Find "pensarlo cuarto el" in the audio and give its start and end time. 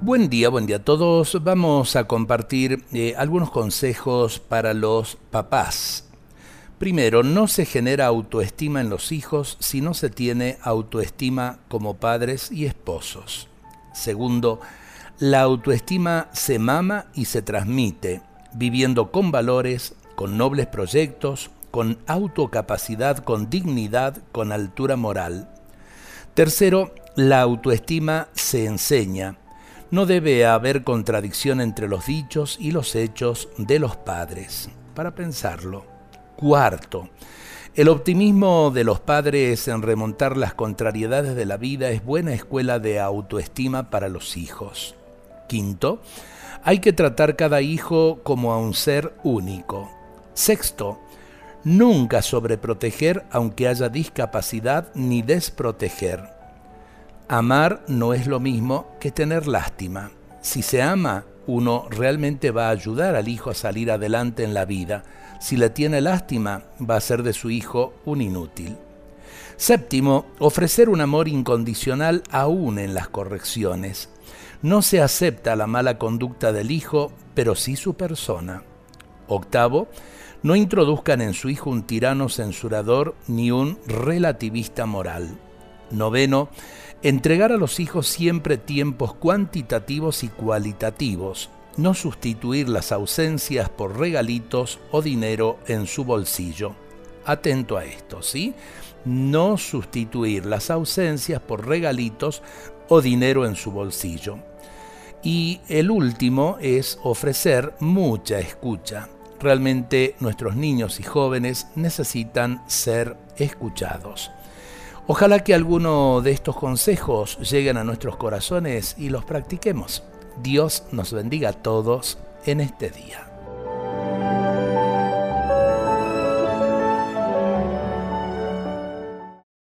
35.14-37.88